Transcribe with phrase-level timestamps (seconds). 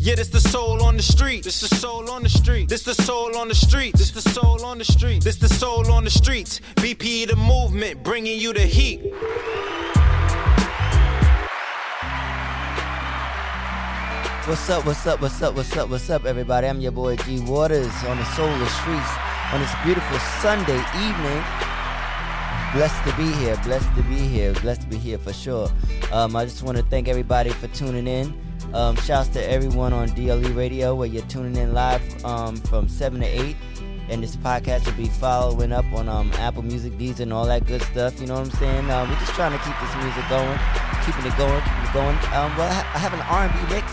[0.00, 1.44] Yeah, this the soul on the street.
[1.44, 2.68] This the soul on the street.
[2.68, 3.94] This the soul on the street.
[3.96, 5.22] This the soul on the street.
[5.22, 6.60] This the soul on the streets.
[6.76, 9.00] BP the movement, bringing you the heat.
[14.48, 16.66] What's up, what's up, what's up, what's up, what's up, everybody?
[16.66, 19.10] I'm your boy G Waters on the Soul of the Streets
[19.52, 21.44] on this beautiful Sunday evening.
[22.72, 25.68] Blessed to be here, blessed to be here, blessed to be here for sure.
[26.12, 28.47] Um, I just want to thank everybody for tuning in.
[28.74, 33.20] Um, shouts to everyone on DLE Radio where you're tuning in live um, from 7
[33.20, 33.56] to 8.
[34.10, 37.66] And this podcast will be following up on um, Apple Music, Deezer, and all that
[37.66, 38.20] good stuff.
[38.20, 38.90] You know what I'm saying?
[38.90, 40.58] Uh, we're just trying to keep this music going,
[41.04, 42.16] keeping it going, keeping it going.
[42.34, 43.92] Um, well, I have an R&B mix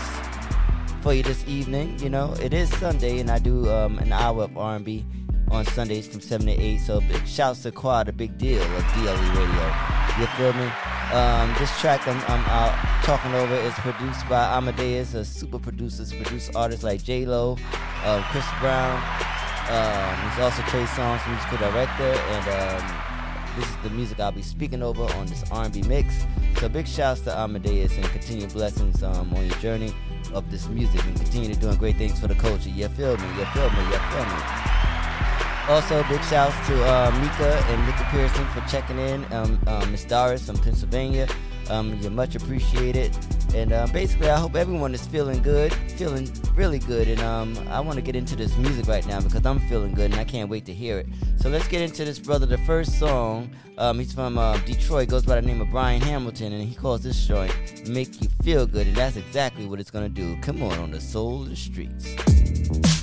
[1.02, 1.98] for you this evening.
[1.98, 5.04] You know, it is Sunday, and I do um, an hour of R&B
[5.50, 6.78] on Sundays from 7 to 8.
[6.78, 9.74] So big shouts to Quad, a big deal of DLE Radio.
[10.18, 10.95] You feel me?
[11.12, 16.04] Um, this track I'm, I'm out talking over is produced by Amadeus, a super producer,
[16.16, 17.56] produce artists like J Lo,
[18.04, 19.00] um, Chris Brown.
[19.68, 23.06] Um, he's also Trey Songz, musical director, and um,
[23.56, 26.26] this is the music I'll be speaking over on this R&B mix.
[26.58, 29.92] So big shouts to Amadeus and continued blessings um, on your journey
[30.34, 32.68] of this music and continue to doing great things for the culture.
[32.68, 33.28] You feel me?
[33.38, 33.82] You feel me?
[33.84, 34.75] You feel me?
[35.68, 39.24] Also, big shouts to uh, Mika and Mika Pearson for checking in.
[39.32, 41.26] Um, um, Miss Doris from Pennsylvania.
[41.68, 43.16] Um, you're much appreciated.
[43.52, 47.08] And uh, basically, I hope everyone is feeling good, feeling really good.
[47.08, 50.12] And um, I want to get into this music right now because I'm feeling good
[50.12, 51.08] and I can't wait to hear it.
[51.40, 52.46] So let's get into this, brother.
[52.46, 56.52] The first song, um, he's from uh, Detroit, goes by the name of Brian Hamilton,
[56.52, 57.52] and he calls this joint
[57.88, 58.86] Make You Feel Good.
[58.86, 60.36] And that's exactly what it's to do.
[60.42, 62.95] Come on, on the soul of the streets.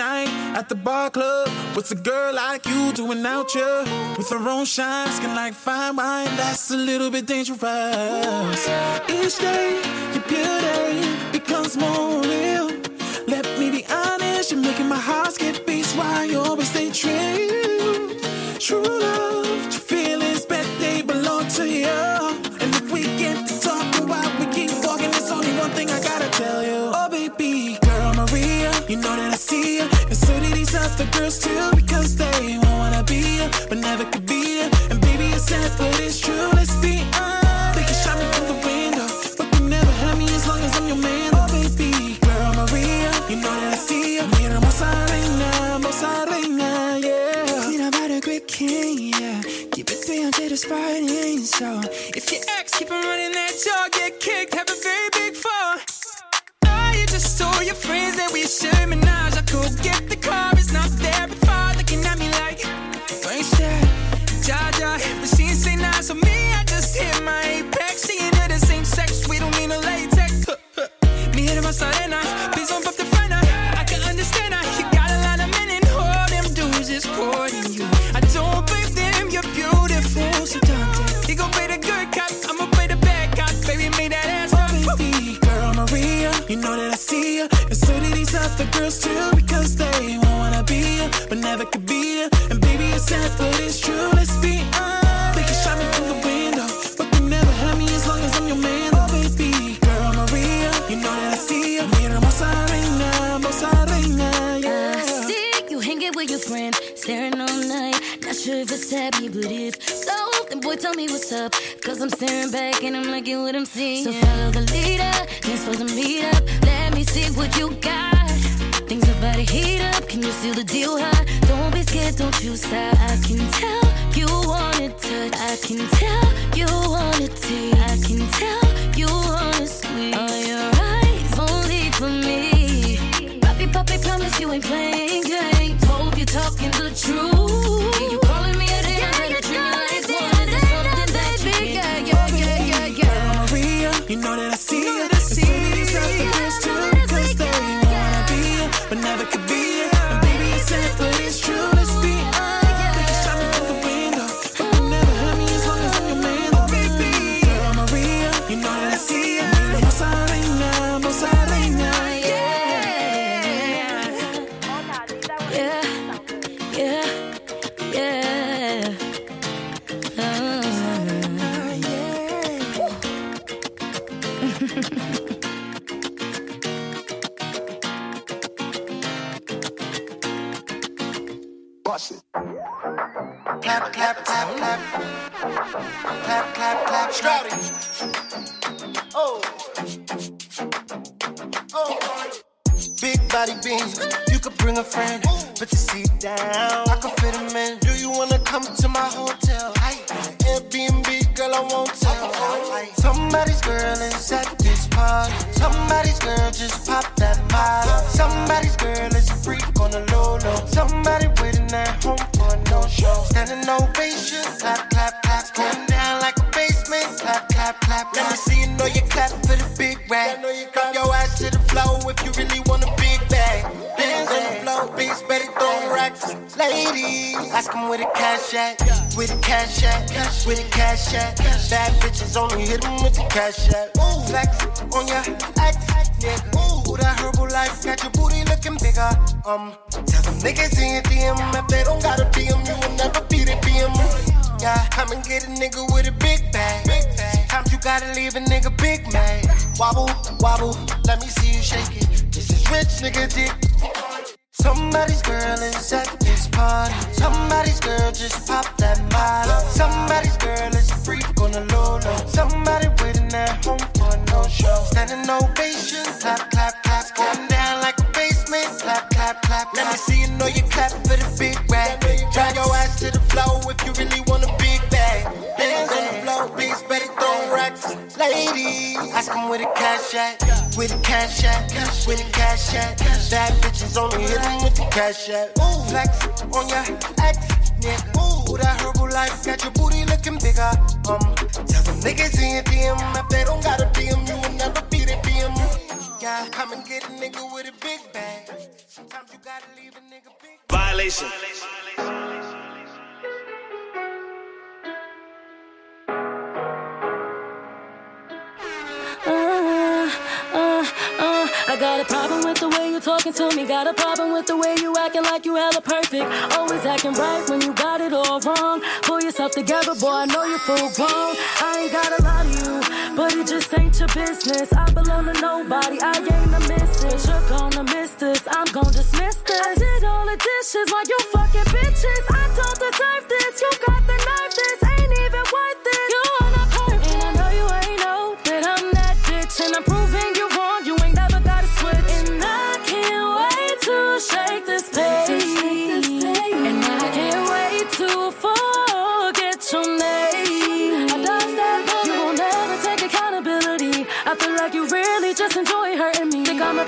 [0.00, 1.48] Night at the bar club.
[1.74, 3.84] What's a girl like you doing out here?
[4.16, 8.62] With her own shine, skin like fine wine, that's a little bit dangerous.
[9.18, 9.68] Each day,
[10.14, 10.98] your beauty
[11.36, 12.66] becomes more real.
[13.34, 18.18] Let me be honest, you're making my heart skip beats while you always stay true.
[18.58, 19.39] True love,
[30.96, 34.70] these girls too, because they won't wanna be you, but never could be you.
[34.90, 36.48] And baby, it's sad, but it's true.
[36.54, 36.99] Let's be
[88.64, 92.20] do these other girls too, because they won't wanna be you, but never could be
[92.20, 92.28] you.
[92.50, 94.10] And baby, it's sad, but it's true.
[94.12, 95.34] Let's be honest.
[95.36, 96.66] They can shot me from the window,
[96.98, 98.90] but they never have me as long as I'm your man.
[98.94, 101.86] Oh, baby, girl, Maria, you know that I see you.
[101.88, 104.94] Mira, hermosa reina, hermosa reina, yeah.
[104.96, 107.96] I see you hanging with your friend, staring all night.
[108.22, 110.16] Not sure if it's happy, but if so,
[110.48, 111.54] then boy, tell me what's up.
[111.82, 114.04] Cause I'm staring back and I'm liking what I'm seeing.
[114.04, 116.42] So follow the leader, dance for the meet up.
[116.62, 118.29] Let me see what you got.
[118.90, 121.24] Things about to heat up, can you seal the deal hot?
[121.42, 122.92] Don't be scared, don't you stop.
[122.98, 123.84] I can tell
[124.18, 125.32] you want it touch.
[125.38, 126.26] I can tell
[126.58, 127.76] you want it taste.
[127.76, 130.16] I can tell you want it sweet.
[130.16, 133.38] Are your eyes only for me?
[133.40, 135.84] Poppy, poppy, promise you ain't playing games.
[135.84, 137.89] Hope you're talking the truth.
[194.70, 195.22] Bring a friend.
[195.58, 196.38] Put your seat down,
[196.88, 197.78] I can fit him in.
[197.78, 199.72] Do you wanna come to my hotel?
[200.50, 202.32] Airbnb, girl, I won't tell.
[202.94, 204.14] Somebody's girl at
[229.60, 230.46] Cash at?
[230.46, 231.36] Where the cash at?
[231.68, 233.92] Bad bitches only hit 'em with the cash at.
[234.26, 234.56] Flex
[234.96, 235.20] on your
[235.60, 235.76] ex,
[236.16, 236.48] nigga.
[236.56, 239.12] Ooh, that Herbalife got your booty looking bigger.
[239.44, 242.96] Um, tell them niggas in your DM if they don't got a DM, you will
[242.96, 243.92] never be the BM.
[244.62, 246.86] Yeah, come and get a nigga with a big bag.
[246.88, 249.44] Sometimes you gotta leave a nigga big man.
[249.78, 250.08] Wobble,
[250.40, 250.72] wobble,
[251.04, 252.32] let me see you shake it.
[252.32, 253.69] This is rich nigga dick.
[254.60, 256.94] Somebody's girl is at this party.
[257.12, 259.56] Somebody's girl just popped that molly.
[259.70, 262.26] Somebody's girl is a freak on the low low.
[262.26, 264.84] Somebody waiting at home for no show.
[264.92, 267.14] Standing ovation, clap, clap, clap.
[267.16, 269.72] Going down like a basement, clap, clap, clap.
[269.74, 271.29] Let me see you know you clap for the
[278.66, 280.36] Ask 'em with a cash at.
[280.76, 281.72] with a cash at?
[282.06, 282.98] Where the cash at?
[283.30, 285.54] Bad bitches only hit 'em with the cash at.
[285.88, 286.10] Flex
[286.52, 286.84] on your
[287.22, 287.38] ex,
[287.80, 288.20] nigga.
[288.20, 290.70] Ooh, that Herbalife got your booty looking bigger.
[291.08, 291.20] Um,
[291.70, 294.82] tell them niggas in your DM if they don't got a DM, you will never
[294.90, 295.54] be the BM.
[296.20, 296.46] Yeah.
[296.50, 298.50] Come and get a nigga with a big bag.
[298.86, 300.58] Sometimes you gotta leave a nigga big.
[300.68, 301.28] Violation.
[311.70, 313.64] I got a problem with the way you're talking to me.
[313.64, 316.26] Got a problem with the way you acting like you hella perfect.
[316.58, 318.82] Always acting right when you got it all wrong.
[319.02, 320.10] Pull yourself together, boy.
[320.10, 321.32] I know you're full grown.
[321.62, 324.72] I ain't gotta lie to you, but it just ain't your business.
[324.72, 325.98] I belong to nobody.
[326.02, 327.28] I ain't a missus.
[327.28, 328.42] You're gonna miss this.
[328.50, 329.62] I'm gonna dismiss this.
[329.62, 332.24] I did all the dishes while you fucking bitches.
[332.34, 333.62] I don't deserve this.
[333.62, 334.54] You got the nerve.
[334.58, 334.89] This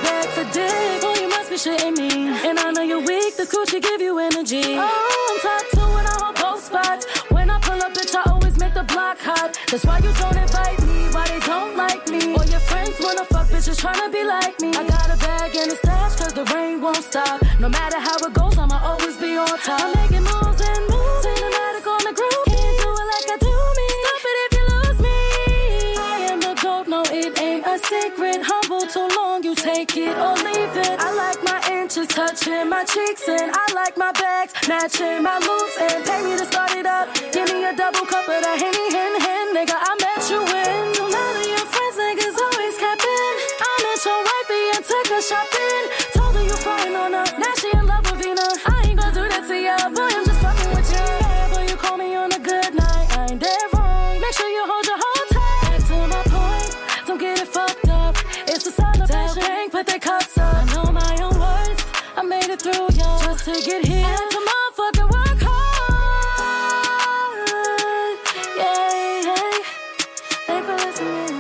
[0.03, 1.01] bag for dick.
[1.03, 2.29] Boy, you must be shitting me.
[2.49, 3.37] And I know you're weak.
[3.37, 4.77] This coochie give you energy.
[4.77, 7.05] Oh, I'm top two when I hold both spots.
[7.31, 9.59] When I pull up, bitch, I always make the block hot.
[9.71, 11.09] That's why you don't invite me.
[11.15, 12.35] Why they don't like me?
[12.35, 14.71] All your friends wanna fuck bitches tryna be like me.
[14.71, 17.41] I got a bag and a stash cause the rain won't stop.
[17.61, 20.02] No matter how it goes, I'ma always be on top.
[29.93, 30.97] Take it or leave it.
[30.99, 35.77] I like my inches touching my cheeks, and I like my bags matching my moves.
[35.81, 37.13] And pay me to start it up.
[37.33, 39.77] Give me a double cup of that henny, hen, hen, nigga.
[39.77, 40.85] I met you in.
[41.13, 43.35] None of your friends, niggas always capping.
[43.61, 46.02] I met your wifey and took her shopping.
[63.73, 64.07] Get here.
[64.07, 66.69] And to motherfucking work hard.
[68.59, 69.59] Yeah, yeah.
[70.47, 71.33] Thanks for listening.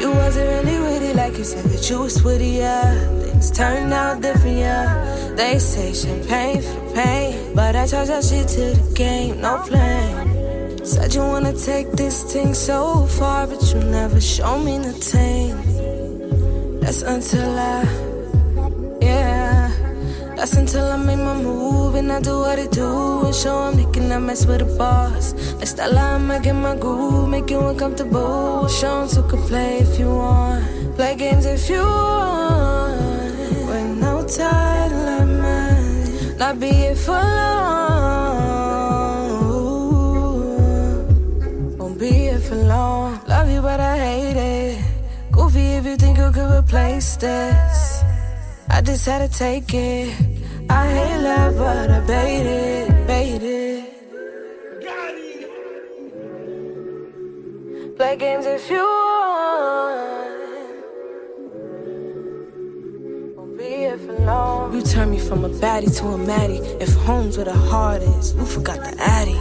[0.00, 3.27] You wasn't really with it like you said that you was with it, yeah.
[3.38, 5.32] Things turned out different, yeah.
[5.36, 9.58] They say champagne for the pain, but I charge that shit to the game, no
[9.58, 10.84] flame.
[10.84, 15.54] Said you wanna take this thing so far, but you never show me nothing.
[16.80, 17.86] That's until I,
[19.00, 19.70] yeah.
[20.34, 23.76] That's until I make my move and I do what I do and show 'em
[23.76, 25.34] they cannot mess with a boss.
[25.58, 28.66] That's that line, I get my groove, make you uncomfortable.
[28.66, 30.64] Show 'em to can play if you want,
[30.96, 32.77] play games if you want.
[34.36, 37.78] No like mine, not be here for long.
[41.78, 43.20] Won't be here for long.
[43.26, 44.84] Love you, but I hate it.
[45.32, 48.02] Goofy if you think you could replace this.
[48.68, 50.14] I just had to take it.
[50.68, 52.87] I hate love, but I bait it,
[66.28, 66.60] maddie.
[66.78, 69.38] If home's where the heart is, you forgot the addy.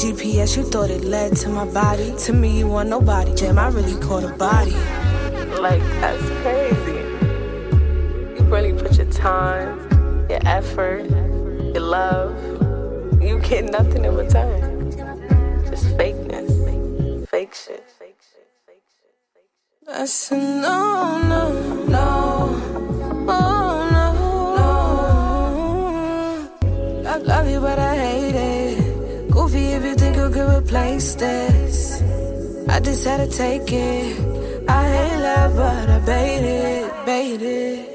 [0.00, 2.12] GPS, you thought it led to my body.
[2.24, 3.32] To me, you want nobody.
[3.36, 4.76] Jam, I really caught a body.
[5.66, 7.00] Like, that's crazy.
[8.34, 9.78] You really put your time,
[10.28, 11.08] your effort,
[11.74, 12.34] your love.
[13.22, 14.90] You get nothing in return.
[15.70, 16.52] Just fakeness.
[17.28, 17.84] Fake shit.
[17.98, 18.48] Fake shit.
[18.66, 19.94] Fake shit.
[20.02, 20.82] I said no,
[21.32, 21.42] no,
[21.96, 22.04] no.
[23.28, 23.63] Oh,
[27.14, 29.30] I love you, but I hate it.
[29.30, 32.02] Goofy if you think you could replace this.
[32.68, 34.18] I just had to take it.
[34.68, 37.93] I hate love, but I bait it,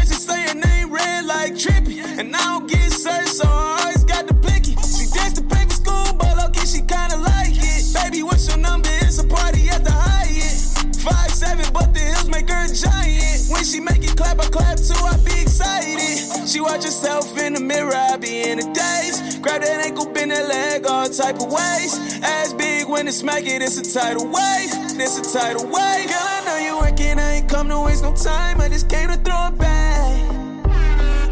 [0.00, 2.02] favorite dance say her name red like Trippy.
[2.18, 3.69] And I don't get searched, so I
[16.50, 19.38] She watch herself in the mirror, I be in the daze.
[19.38, 21.94] Grab that ankle, bend that leg, all type of ways.
[22.24, 24.74] Ass big when it smack it, it's a tidal wave.
[24.98, 26.10] It's a tidal wave.
[26.10, 28.60] Girl, I know you working, I ain't come to waste no time.
[28.60, 30.10] I just came to throw it back.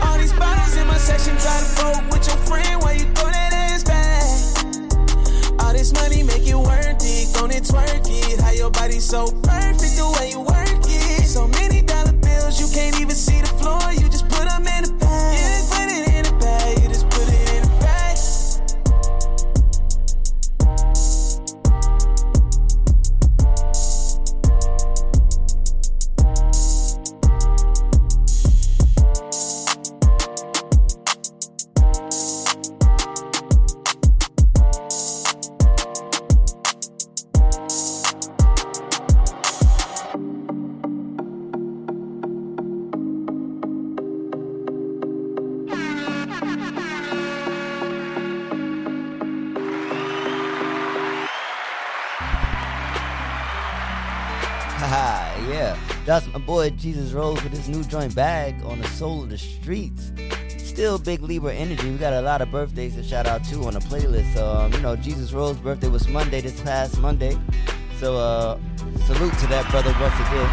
[0.07, 3.26] All these bottles in my section, try to vote with your friend while you throw
[3.26, 5.59] that ass back.
[5.66, 8.38] All this money make it worth it, gon' it twerk it.
[8.38, 11.26] How your body so perfect the way you work it.
[11.26, 13.83] So many dollar bills, you can't even see the floor.
[13.92, 14.97] You just put them in a
[56.79, 60.12] Jesus Rose with his new joint bag on the soul of the streets.
[60.59, 61.91] Still big Libra energy.
[61.91, 64.37] We got a lot of birthdays to shout out to on the playlist.
[64.37, 67.37] Um, you know, Jesus Rose's birthday was Monday, this past Monday.
[67.99, 68.59] So uh
[69.07, 70.51] salute to that brother once again.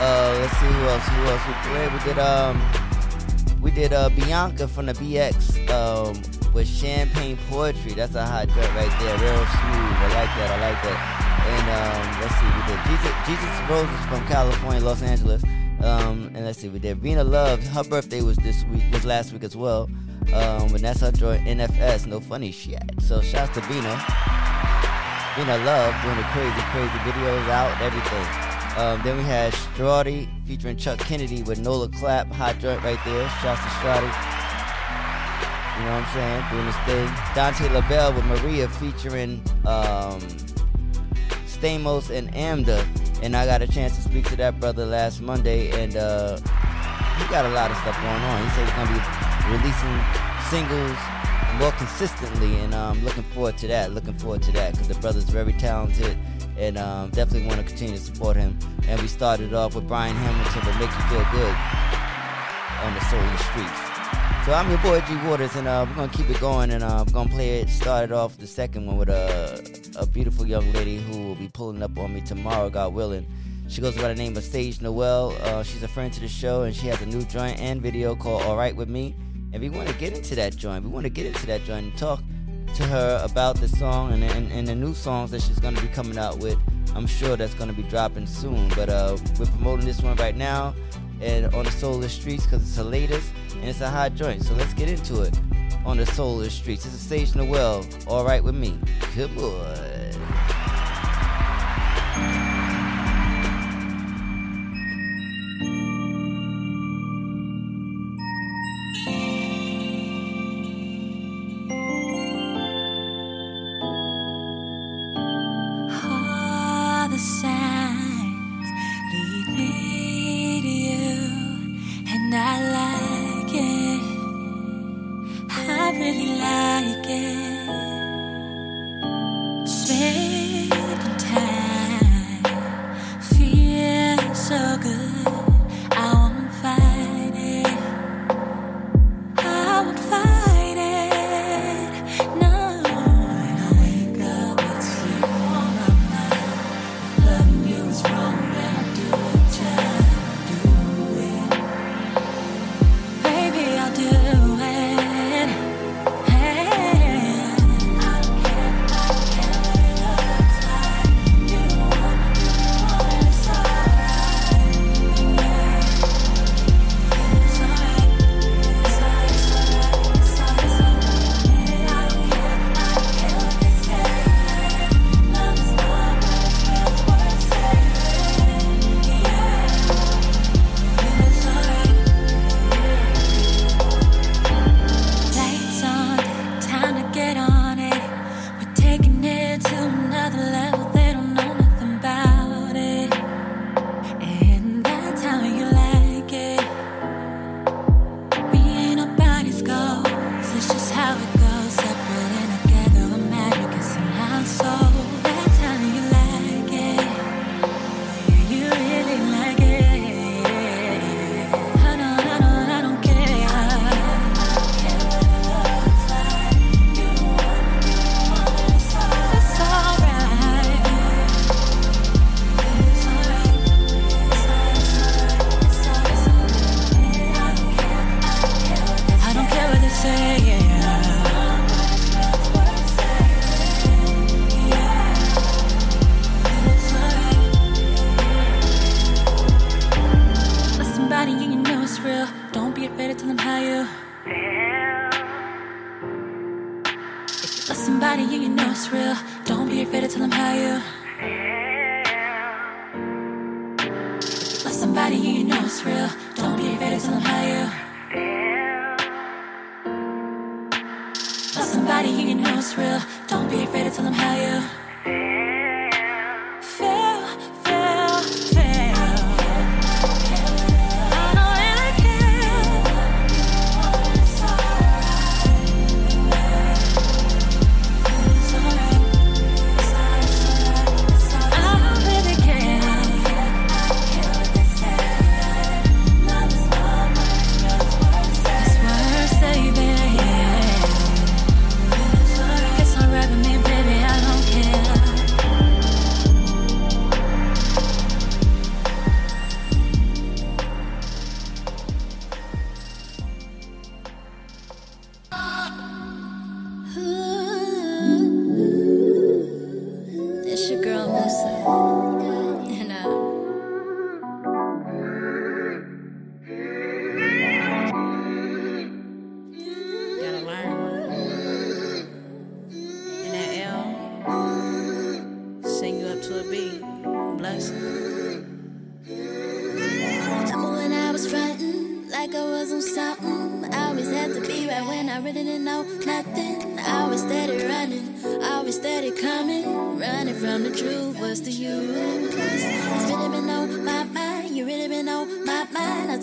[0.00, 1.92] Uh let's see who else, who else we played.
[1.92, 7.92] We did um we did uh Bianca from the BX um with champagne poetry.
[7.92, 9.18] That's a hot joint right there.
[9.18, 9.96] Real smooth.
[10.00, 10.50] I like that.
[10.50, 11.27] I like that.
[11.48, 15.42] And um, let's see, we did Jesus, Jesus Rose is from California, Los Angeles.
[15.82, 17.62] Um, and let's see, we did Rena Love.
[17.68, 19.88] Her birthday was this week, was last week as well.
[20.34, 22.82] Um, and that's her joint NFS, no funny shit.
[23.00, 23.96] So shouts to Vina.
[25.36, 28.48] Vina Love doing the crazy, crazy videos out, everything.
[28.76, 33.28] Um, then we had Strawdy featuring Chuck Kennedy with Nola Clap, hot joint right there.
[33.40, 34.38] Shouts to Strawdy.
[35.78, 36.44] You know what I'm saying?
[36.50, 37.34] Doing this thing.
[37.34, 40.20] Dante LaBelle with Maria featuring um,
[41.58, 42.86] Stamos and Amda.
[43.22, 46.36] And I got a chance to speak to that brother last Monday, and uh,
[47.18, 48.44] he got a lot of stuff going on.
[48.44, 50.96] He said he's gonna be releasing singles
[51.58, 53.92] more consistently, and I'm um, looking forward to that.
[53.92, 56.16] Looking forward to that because the brother's very talented,
[56.56, 58.56] and um, definitely want to continue to support him.
[58.86, 61.56] And we started off with Brian Hamilton to make you feel good
[62.84, 63.87] on the soul streets.
[64.48, 67.04] So I'm your boy G Waters, and uh, we're gonna keep it going, and uh,
[67.06, 67.68] we're gonna play it.
[67.68, 71.82] Started off the second one with a a beautiful young lady who will be pulling
[71.82, 73.26] up on me tomorrow, God willing.
[73.68, 75.36] She goes by the name of Sage Noel.
[75.42, 78.16] Uh, she's a friend to the show, and she has a new joint and video
[78.16, 79.14] called "All Right with Me."
[79.52, 80.82] And we want to get into that joint.
[80.82, 82.22] We want to get into that joint and talk
[82.76, 85.88] to her about the song and, and, and the new songs that she's to be
[85.88, 86.56] coming out with.
[86.94, 88.70] I'm sure that's to be dropping soon.
[88.70, 90.74] But uh, we're promoting this one right now
[91.20, 94.44] and on the Solar Streets because it's the latest and it's a hot joint.
[94.44, 95.38] So let's get into it
[95.84, 96.86] on the Solar Streets.
[96.86, 98.78] It's a Sage Noel, All right with me.
[99.14, 100.67] Good on.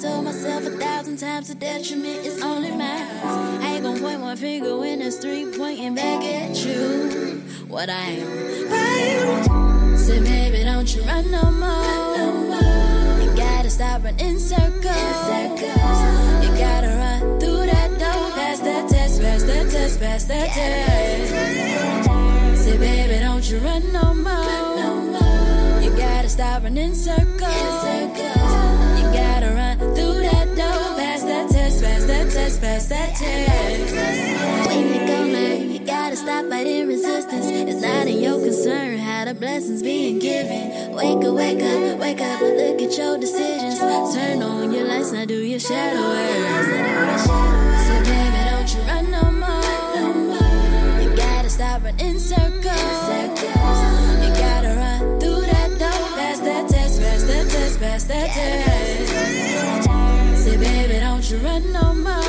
[0.01, 3.07] Told myself a thousand times the detriment is only mine.
[3.61, 7.41] I ain't gonna point one finger when there's three pointing back at you.
[7.67, 9.97] What I am?
[9.97, 13.21] Say, baby, don't you run no more.
[13.23, 15.15] You gotta stop running circles.
[15.29, 15.99] Circles.
[16.43, 18.31] You gotta run through that door.
[18.35, 22.63] Pass that test, pass that test, pass that test.
[22.63, 25.81] Say, baby, don't you run no more.
[25.81, 28.34] You gotta stop running circles.
[32.59, 34.67] Test, pass that test.
[34.67, 37.47] When you go learn, you gotta stop fighting resistance.
[37.47, 40.93] It's not in your concern how the blessings being given.
[40.93, 43.79] Wake up, wake up, wake up, look at your decisions.
[43.79, 47.19] Turn on your lights, now do your shadow work.
[47.19, 49.61] So baby, don't you run no more.
[51.01, 53.09] You gotta stop running circles.
[54.23, 56.07] You gotta run through that door.
[56.17, 59.25] Pass that test, pass that test, pass that test.
[60.43, 62.24] Say, baby, don't you run no more.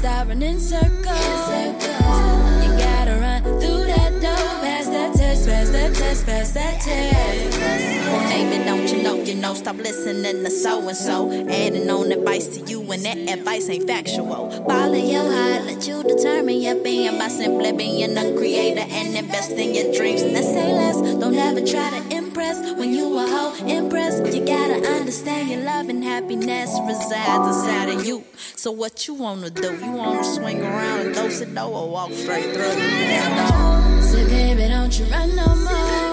[0.00, 0.96] Stop running circles.
[0.96, 4.62] You gotta run through that door.
[4.64, 7.58] Pass that test, pass that test, pass that test.
[8.08, 11.30] Well, Baby, don't you know, you know, stop listening to so and so.
[11.30, 14.50] Adding on advice to you, and that advice ain't factual.
[14.66, 19.50] Follow your heart, let you determine your being by simply being a creator and invest
[19.50, 20.22] in your dreams.
[20.22, 24.18] And Now say less, don't ever try to impress when you a hoe impress.
[24.34, 28.24] You gotta understand your love and happiness resides inside of you.
[28.56, 29.76] So what you wanna do?
[29.84, 32.76] You wanna swing around and dose it though, or walk straight through?
[32.78, 36.06] Yeah, So baby, don't you run no more.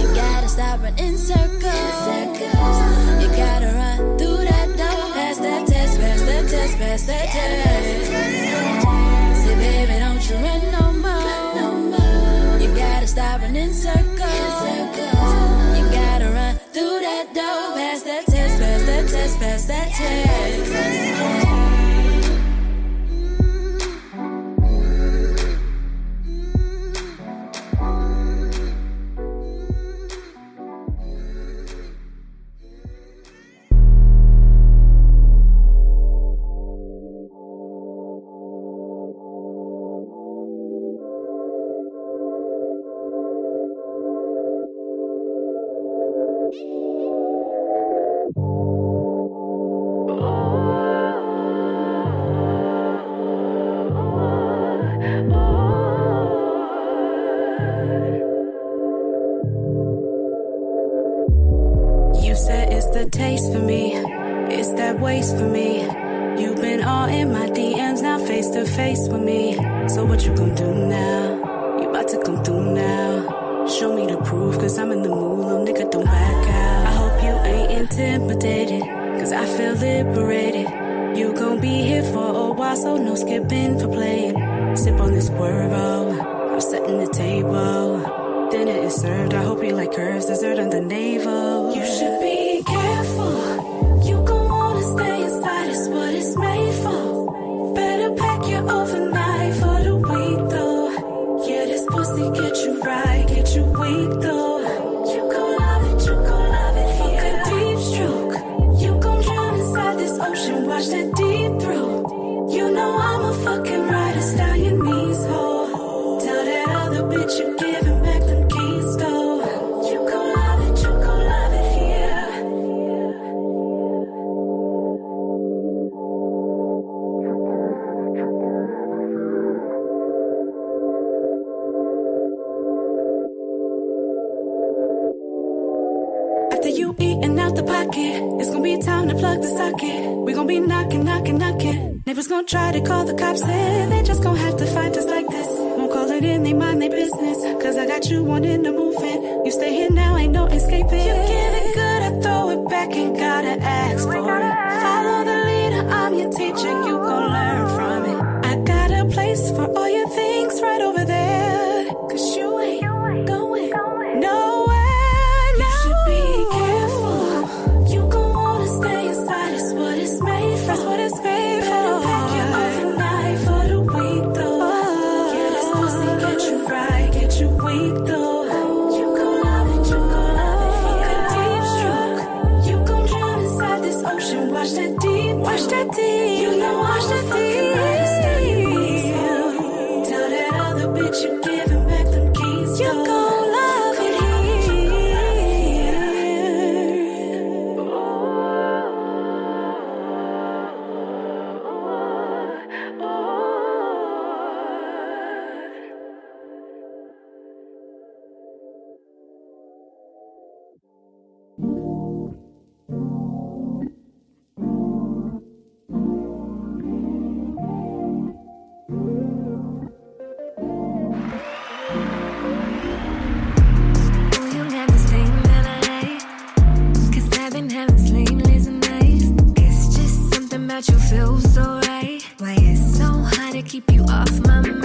[0.00, 2.76] You gotta stop running in circles.
[3.22, 5.12] You gotta run through that door.
[5.14, 7.73] Pass that test, pass that test, pass that test.
[20.04, 20.63] Pass
[142.82, 143.73] Call the cops in.
[231.14, 232.20] feels so right.
[232.38, 234.83] Why it's so hard to keep you off my mind.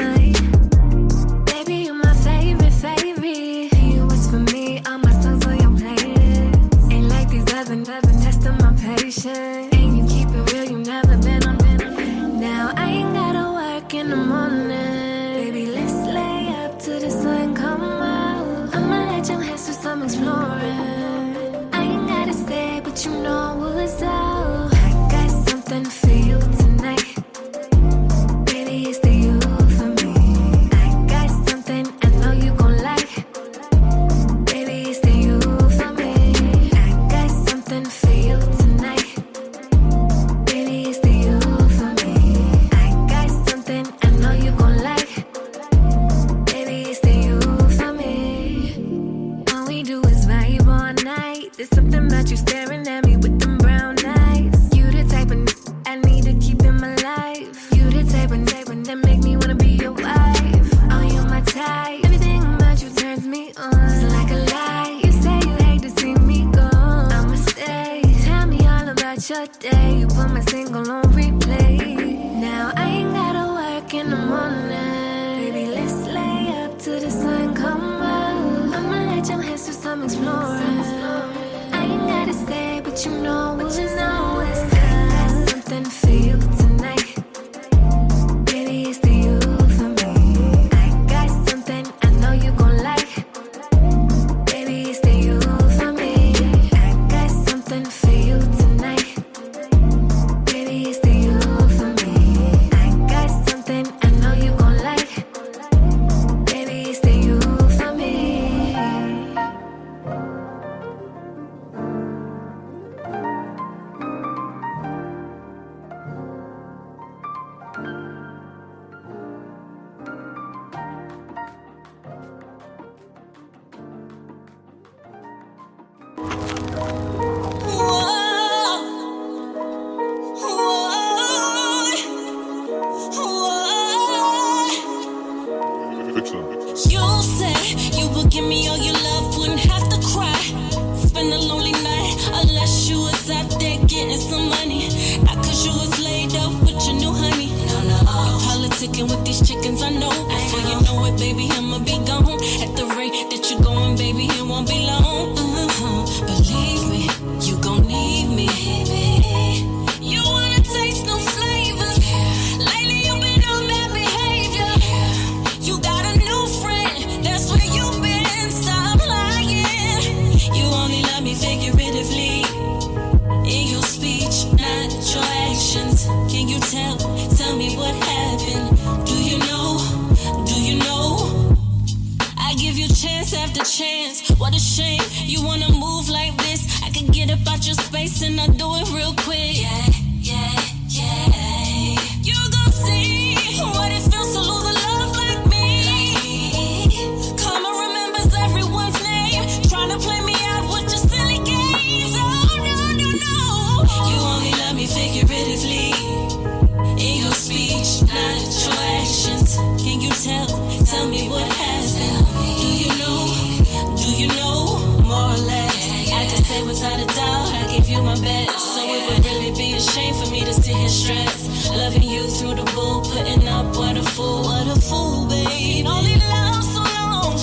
[218.69, 221.71] So it would really be a shame for me to sit here stressed.
[221.71, 225.87] Loving you through the bull, putting up what a fool, what a fool, babe.
[225.87, 227.33] Only love so long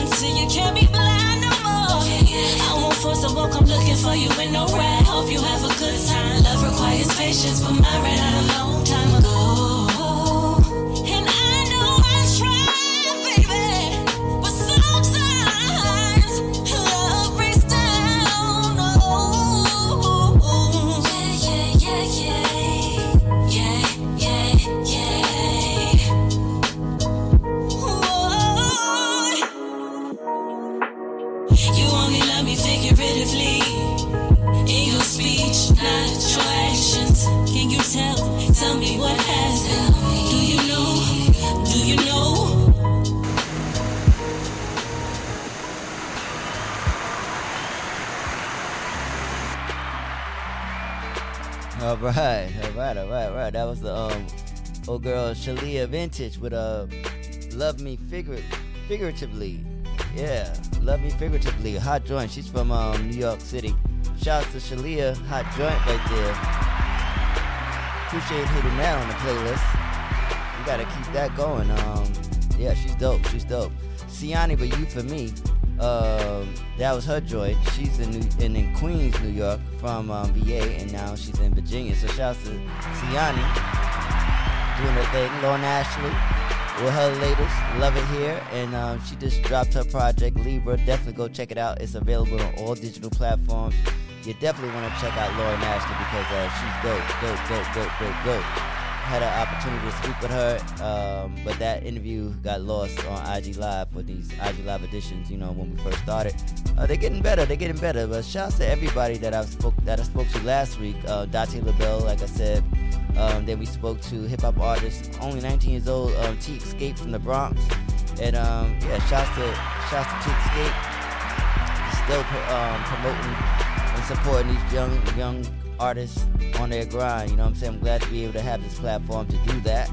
[0.00, 2.00] until you can't be blind no more.
[2.00, 5.04] I won't force a walk, I'm looking for you in no ride.
[5.04, 6.42] Hope you have a good time.
[6.42, 8.75] Love requires patience, but mine ran out a
[52.06, 53.52] right, all right, all right, right.
[53.52, 54.26] That was the um
[54.88, 56.86] old girl Shalia Vintage with uh
[57.52, 58.42] Love Me Figur-
[58.88, 59.64] Figuratively.
[60.14, 61.76] Yeah, Love Me Figuratively.
[61.76, 62.30] Hot joint.
[62.30, 63.74] She's from um New York City.
[64.22, 66.34] Shouts to Shalia, hot joint right there.
[68.06, 70.58] Appreciate hitting that on the playlist.
[70.58, 71.70] We gotta keep that going.
[71.70, 72.12] Um
[72.58, 73.24] yeah, she's dope.
[73.26, 73.72] She's dope.
[74.08, 75.32] Siani, but you for me.
[75.80, 77.56] Um, that was her joy.
[77.74, 81.54] She's in New, in, in Queens, New York, from um, VA, and now she's in
[81.54, 81.94] Virginia.
[81.94, 83.44] So shouts to Siani
[84.78, 85.42] doing her thing.
[85.42, 86.10] Lauren Ashley
[86.84, 90.76] with her latest, love it here, and um, she just dropped her project Libra.
[90.78, 91.80] Definitely go check it out.
[91.80, 93.74] It's available on all digital platforms.
[94.24, 97.92] You definitely want to check out Lauren Ashley because uh, she's dope, dope, dope, dope,
[98.00, 98.85] dope, dope.
[99.06, 103.54] Had an opportunity to speak with her, um, but that interview got lost on IG
[103.56, 105.30] Live for these IG Live editions.
[105.30, 106.34] You know when we first started,
[106.76, 107.46] uh, they're getting better.
[107.46, 108.08] They're getting better.
[108.08, 110.96] But shouts to everybody that I spoke that I spoke to last week.
[111.06, 112.64] Uh, Dante LaBelle, like I said.
[113.16, 116.98] Um, then we spoke to hip hop artist, only 19 years old, um, T Escape
[116.98, 117.62] from the Bronx,
[118.20, 119.46] and um, yeah, shouts to
[119.88, 120.74] shouts to T Escape.
[122.02, 123.36] Still um, promoting
[123.94, 125.44] and supporting these young young
[125.78, 126.24] artists
[126.58, 127.30] on their grind.
[127.30, 127.74] You know what I'm saying?
[127.74, 129.88] I'm glad to be able to have this platform to do that.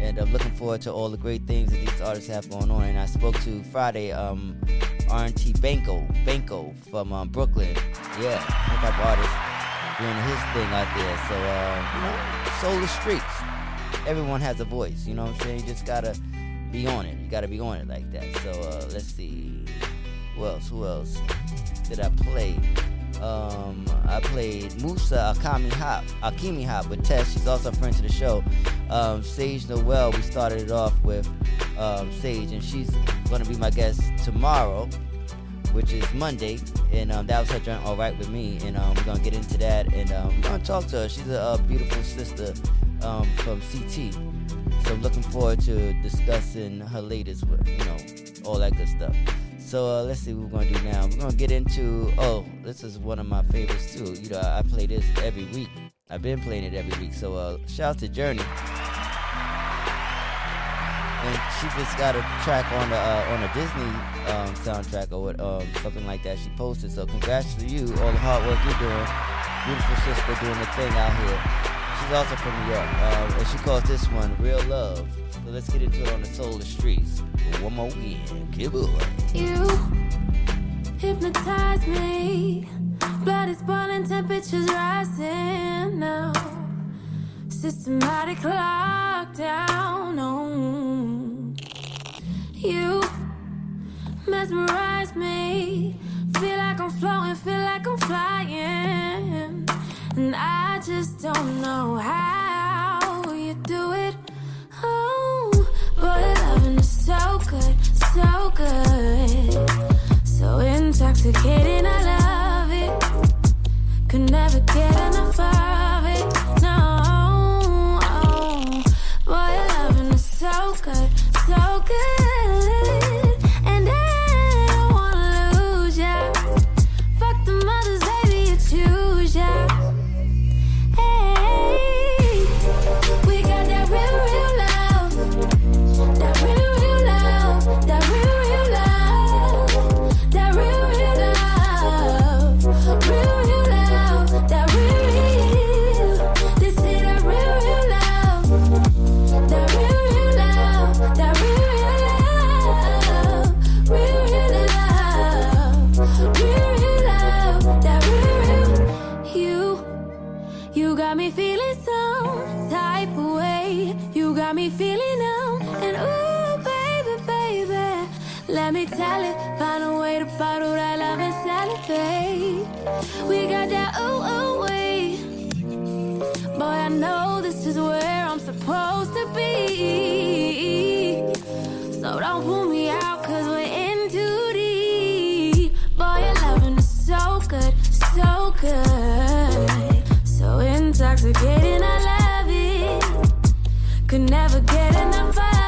[0.00, 2.84] And I'm looking forward to all the great things that these artists have going on.
[2.84, 4.56] And I spoke to Friday, um,
[5.10, 7.74] R&T Banco, Banco from um, Brooklyn.
[8.20, 9.50] Yeah, hip hop artist
[10.00, 11.16] doing his thing out there.
[11.28, 14.06] So, uh, you know, soul streets.
[14.06, 15.06] Everyone has a voice.
[15.06, 15.60] You know what I'm saying?
[15.60, 16.18] You just gotta
[16.72, 17.18] be on it.
[17.18, 18.24] You gotta be on it like that.
[18.42, 19.64] So, uh, let's see.
[20.36, 20.68] Who else?
[20.70, 21.20] Who else
[21.88, 22.56] did I play?
[23.22, 27.32] Um, I played Musa Akami Hop, Akimi Hop with Tess.
[27.32, 28.42] She's also a friend to the show.
[28.88, 31.28] Um, Sage Noel, we started it off with
[31.78, 32.90] um, Sage, and she's
[33.28, 34.86] going to be my guest tomorrow,
[35.72, 36.58] which is Monday.
[36.92, 38.58] And um, that was her joint, All Right With Me.
[38.64, 41.00] And um, we're going to get into that, and um, we're going to talk to
[41.00, 41.08] her.
[41.08, 42.54] She's a, a beautiful sister
[43.02, 44.14] um, from CT.
[44.84, 47.96] So I'm looking forward to discussing her latest, with, you know,
[48.44, 49.14] all that good stuff.
[49.70, 51.06] So uh, let's see what we're gonna do now.
[51.06, 54.14] We're gonna get into oh, this is one of my favorites too.
[54.14, 55.68] You know, I play this every week.
[56.10, 57.14] I've been playing it every week.
[57.14, 58.42] So uh, shout out to Journey.
[61.22, 63.94] And she just got a track on the uh, on a Disney
[64.34, 66.40] um, soundtrack or what, um, something like that.
[66.40, 66.90] She posted.
[66.90, 69.06] So congrats to you, all the hard work you're doing.
[69.70, 71.38] Beautiful sister doing the thing out here.
[72.02, 75.19] She's also from New York, um, and she calls this one "Real Love."
[75.52, 76.28] Let's get into it on the
[76.58, 77.18] the streets.
[77.60, 78.88] One more weekend, kid boy.
[79.34, 79.66] You
[80.98, 82.68] hypnotize me.
[83.24, 86.32] Blood is boiling, temperatures rising now.
[87.48, 90.18] Systematic lockdown.
[90.20, 91.52] Oh.
[92.54, 93.02] You
[94.28, 95.98] mesmerize me.
[96.38, 99.68] Feel like I'm floating, feel like I'm flying.
[100.16, 102.59] And I just don't know how
[107.10, 107.76] so good,
[108.14, 109.52] so good.
[110.24, 114.08] So intoxicating, I love it.
[114.08, 115.69] Could never get enough make
[195.00, 195.59] in the vibe.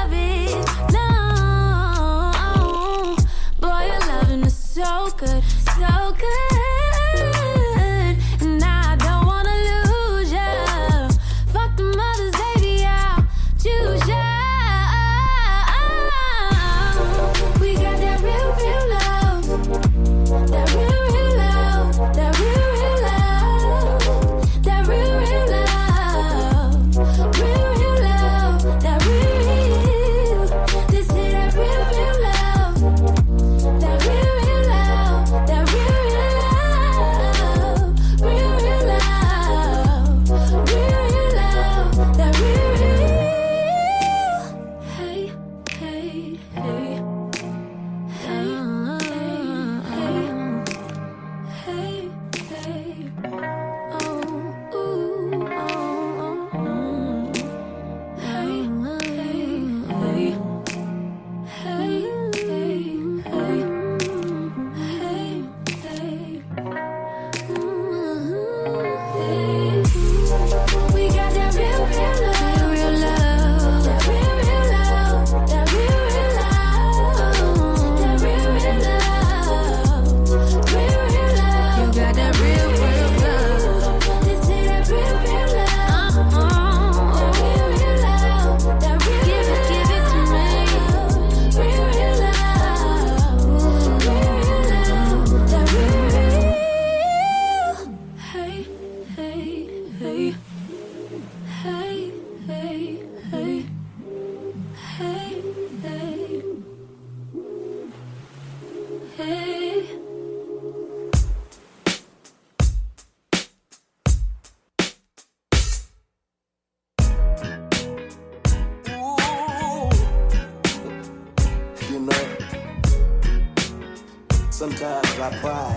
[125.23, 125.77] my pride.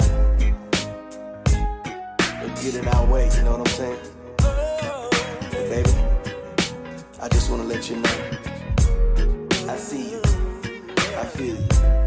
[2.42, 4.00] But get in our way, you know what I'm saying?
[4.38, 5.94] But baby,
[7.22, 8.18] I just wanna let you know.
[9.70, 10.22] I see you.
[11.22, 12.05] I feel you.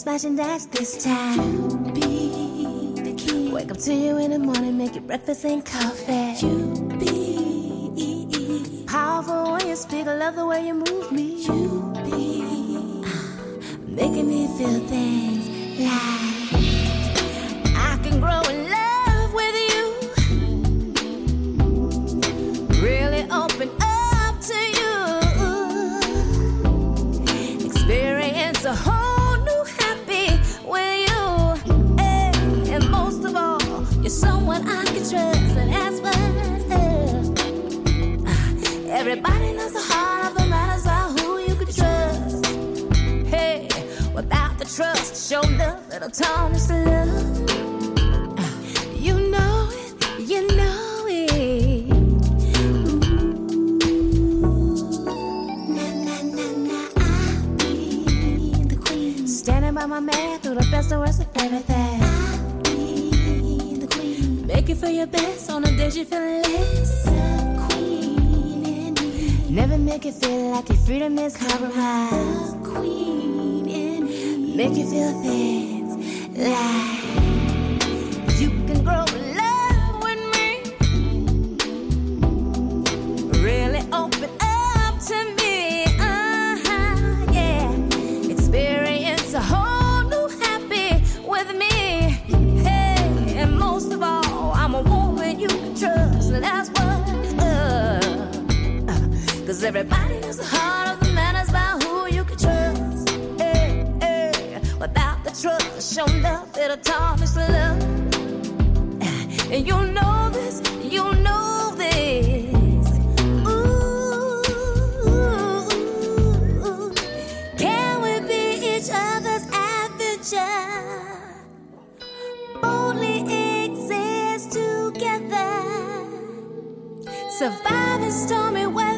[0.00, 1.36] smashing that this time.
[1.52, 3.52] You be the key.
[3.52, 6.46] Wake up to you in the morning, make you breakfast and coffee.
[6.46, 10.06] You be powerful when you speak.
[10.06, 11.44] I love the way you move me.
[11.44, 15.46] You be ah, making me feel things
[15.80, 16.19] like.
[99.70, 103.08] Everybody knows the heart of the man is about who you can trust.
[103.38, 104.60] Hey, hey.
[104.80, 107.78] Without the trust, show enough, it'll tarnish the love.
[109.52, 110.60] And you know this,
[110.94, 112.88] you know this.
[113.46, 114.42] Ooh,
[117.56, 118.42] can we be
[118.72, 120.66] each other's adventure?
[122.60, 123.18] Boldly
[123.66, 125.48] exist together.
[127.38, 128.89] Surviving stormy weather,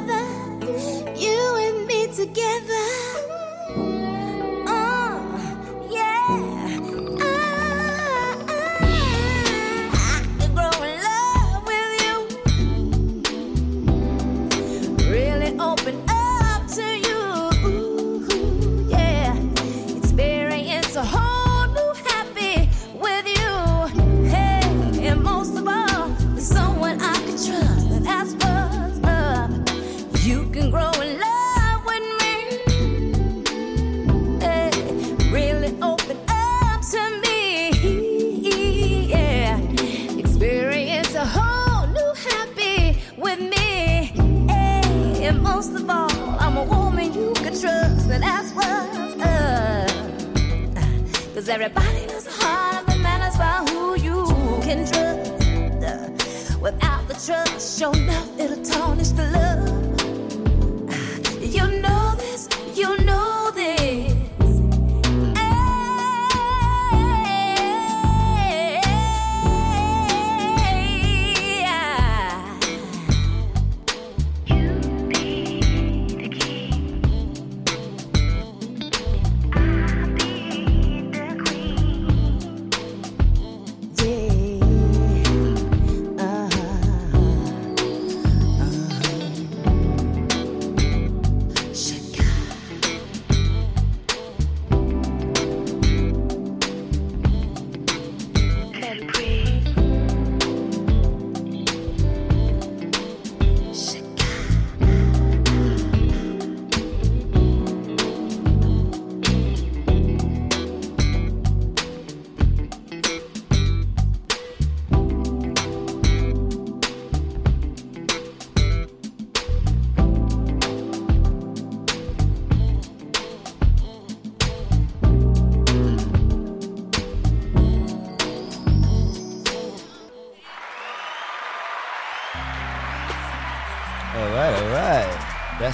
[51.53, 54.25] everybody knows the heart of the man is about who you
[54.63, 56.59] can trust.
[56.63, 58.62] Without the trust, show enough, it'll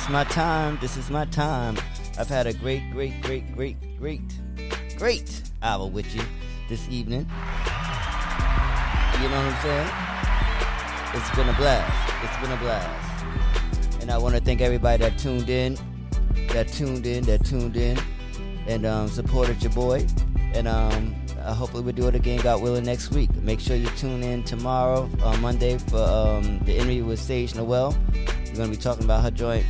[0.08, 0.78] That's my time.
[0.80, 1.76] This is my time.
[2.18, 4.22] I've had a great, great, great, great, great,
[4.96, 6.22] great hour with you
[6.66, 7.26] this evening.
[9.20, 9.90] You know what I'm saying?
[11.12, 12.14] It's been a blast.
[12.24, 14.00] It's been a blast.
[14.00, 15.76] And I want to thank everybody that tuned in,
[16.52, 17.98] that tuned in, that tuned in,
[18.66, 20.06] and um, supported your boy.
[20.54, 23.34] And um, uh, hopefully we'll do it again, God willing, next week.
[23.42, 27.94] Make sure you tune in tomorrow, on Monday, for um, the interview with Sage Noel.
[28.14, 29.66] We're going to be talking about her joint.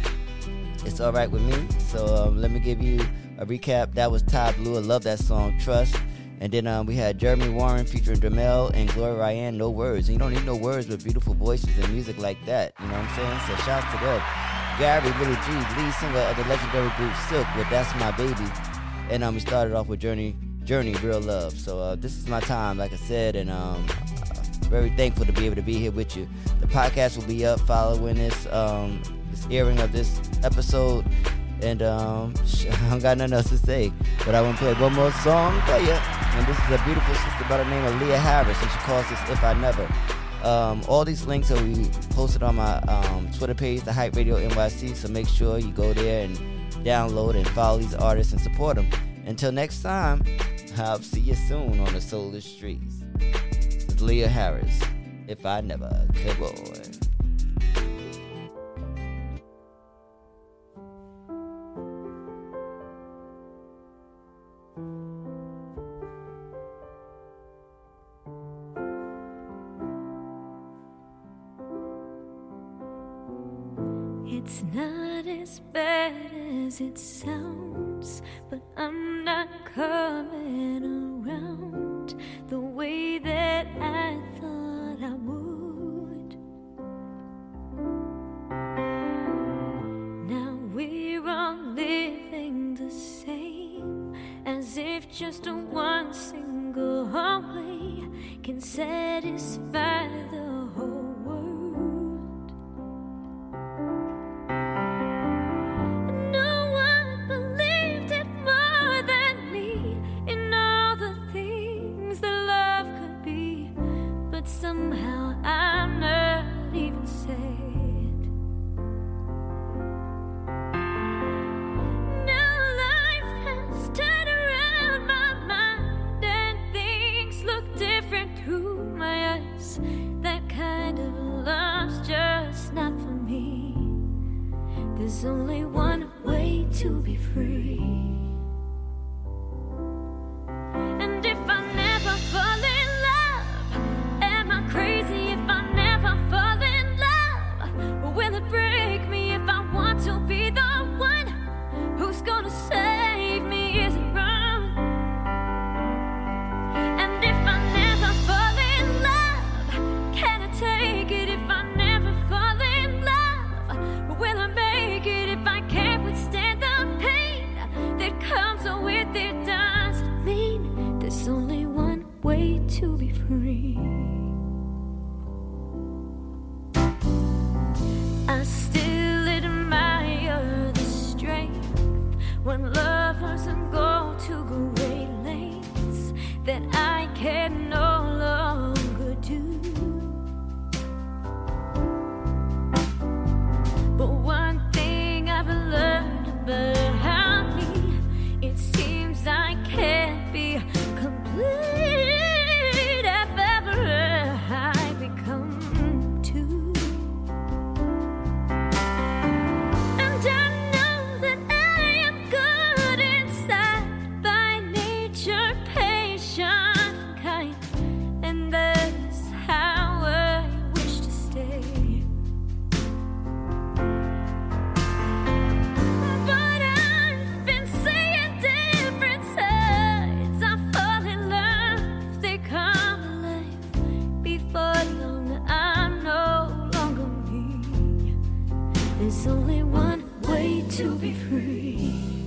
[0.98, 1.54] It's all right with me.
[1.78, 2.98] So um, let me give you
[3.38, 3.94] a recap.
[3.94, 4.74] That was Ty Blue.
[4.74, 5.94] I love that song, Trust.
[6.40, 10.08] And then um, we had Jeremy Warren featuring Dramel and Gloria Ryan, No Words.
[10.08, 12.72] And you don't need no words with beautiful voices and music like that.
[12.80, 13.40] You know what I'm saying?
[13.46, 14.20] So shouts to them.
[14.80, 18.50] Gary Little G, lead singer of the legendary group Silk with That's My Baby.
[19.08, 21.52] And um, we started off with Journey, Journey, Real Love.
[21.52, 23.86] So uh, this is my time, like I said, and um,
[24.62, 26.28] very thankful to be able to be here with you.
[26.60, 29.00] The podcast will be up following this um,
[29.50, 31.04] airing of this episode.
[31.62, 32.34] And um,
[32.70, 33.92] I don't got nothing else to say,
[34.24, 35.92] but I want to play one more song for you.
[35.92, 39.08] And this is a beautiful sister by the name of Leah Harris, and she calls
[39.08, 39.88] this "If I Never."
[40.44, 44.36] Um, all these links will be posted on my um, Twitter page, the Hype Radio
[44.36, 44.94] NYC.
[44.94, 46.36] So make sure you go there and
[46.84, 48.88] download and follow these artists and support them.
[49.26, 50.22] Until next time,
[50.78, 53.02] I'll see you soon on the Solar Streets.
[53.20, 54.80] It's Leah Harris.
[55.26, 56.87] If I never, good boy.
[76.80, 80.84] it sounds, but I'm not coming
[81.26, 82.14] around
[82.48, 86.36] the way that I thought I would.
[90.30, 94.14] Now we're all living the same,
[94.46, 98.04] as if just one single hallway
[98.42, 100.57] can satisfy the
[114.90, 115.97] somehow I'm
[239.08, 242.17] There's only one way to be free.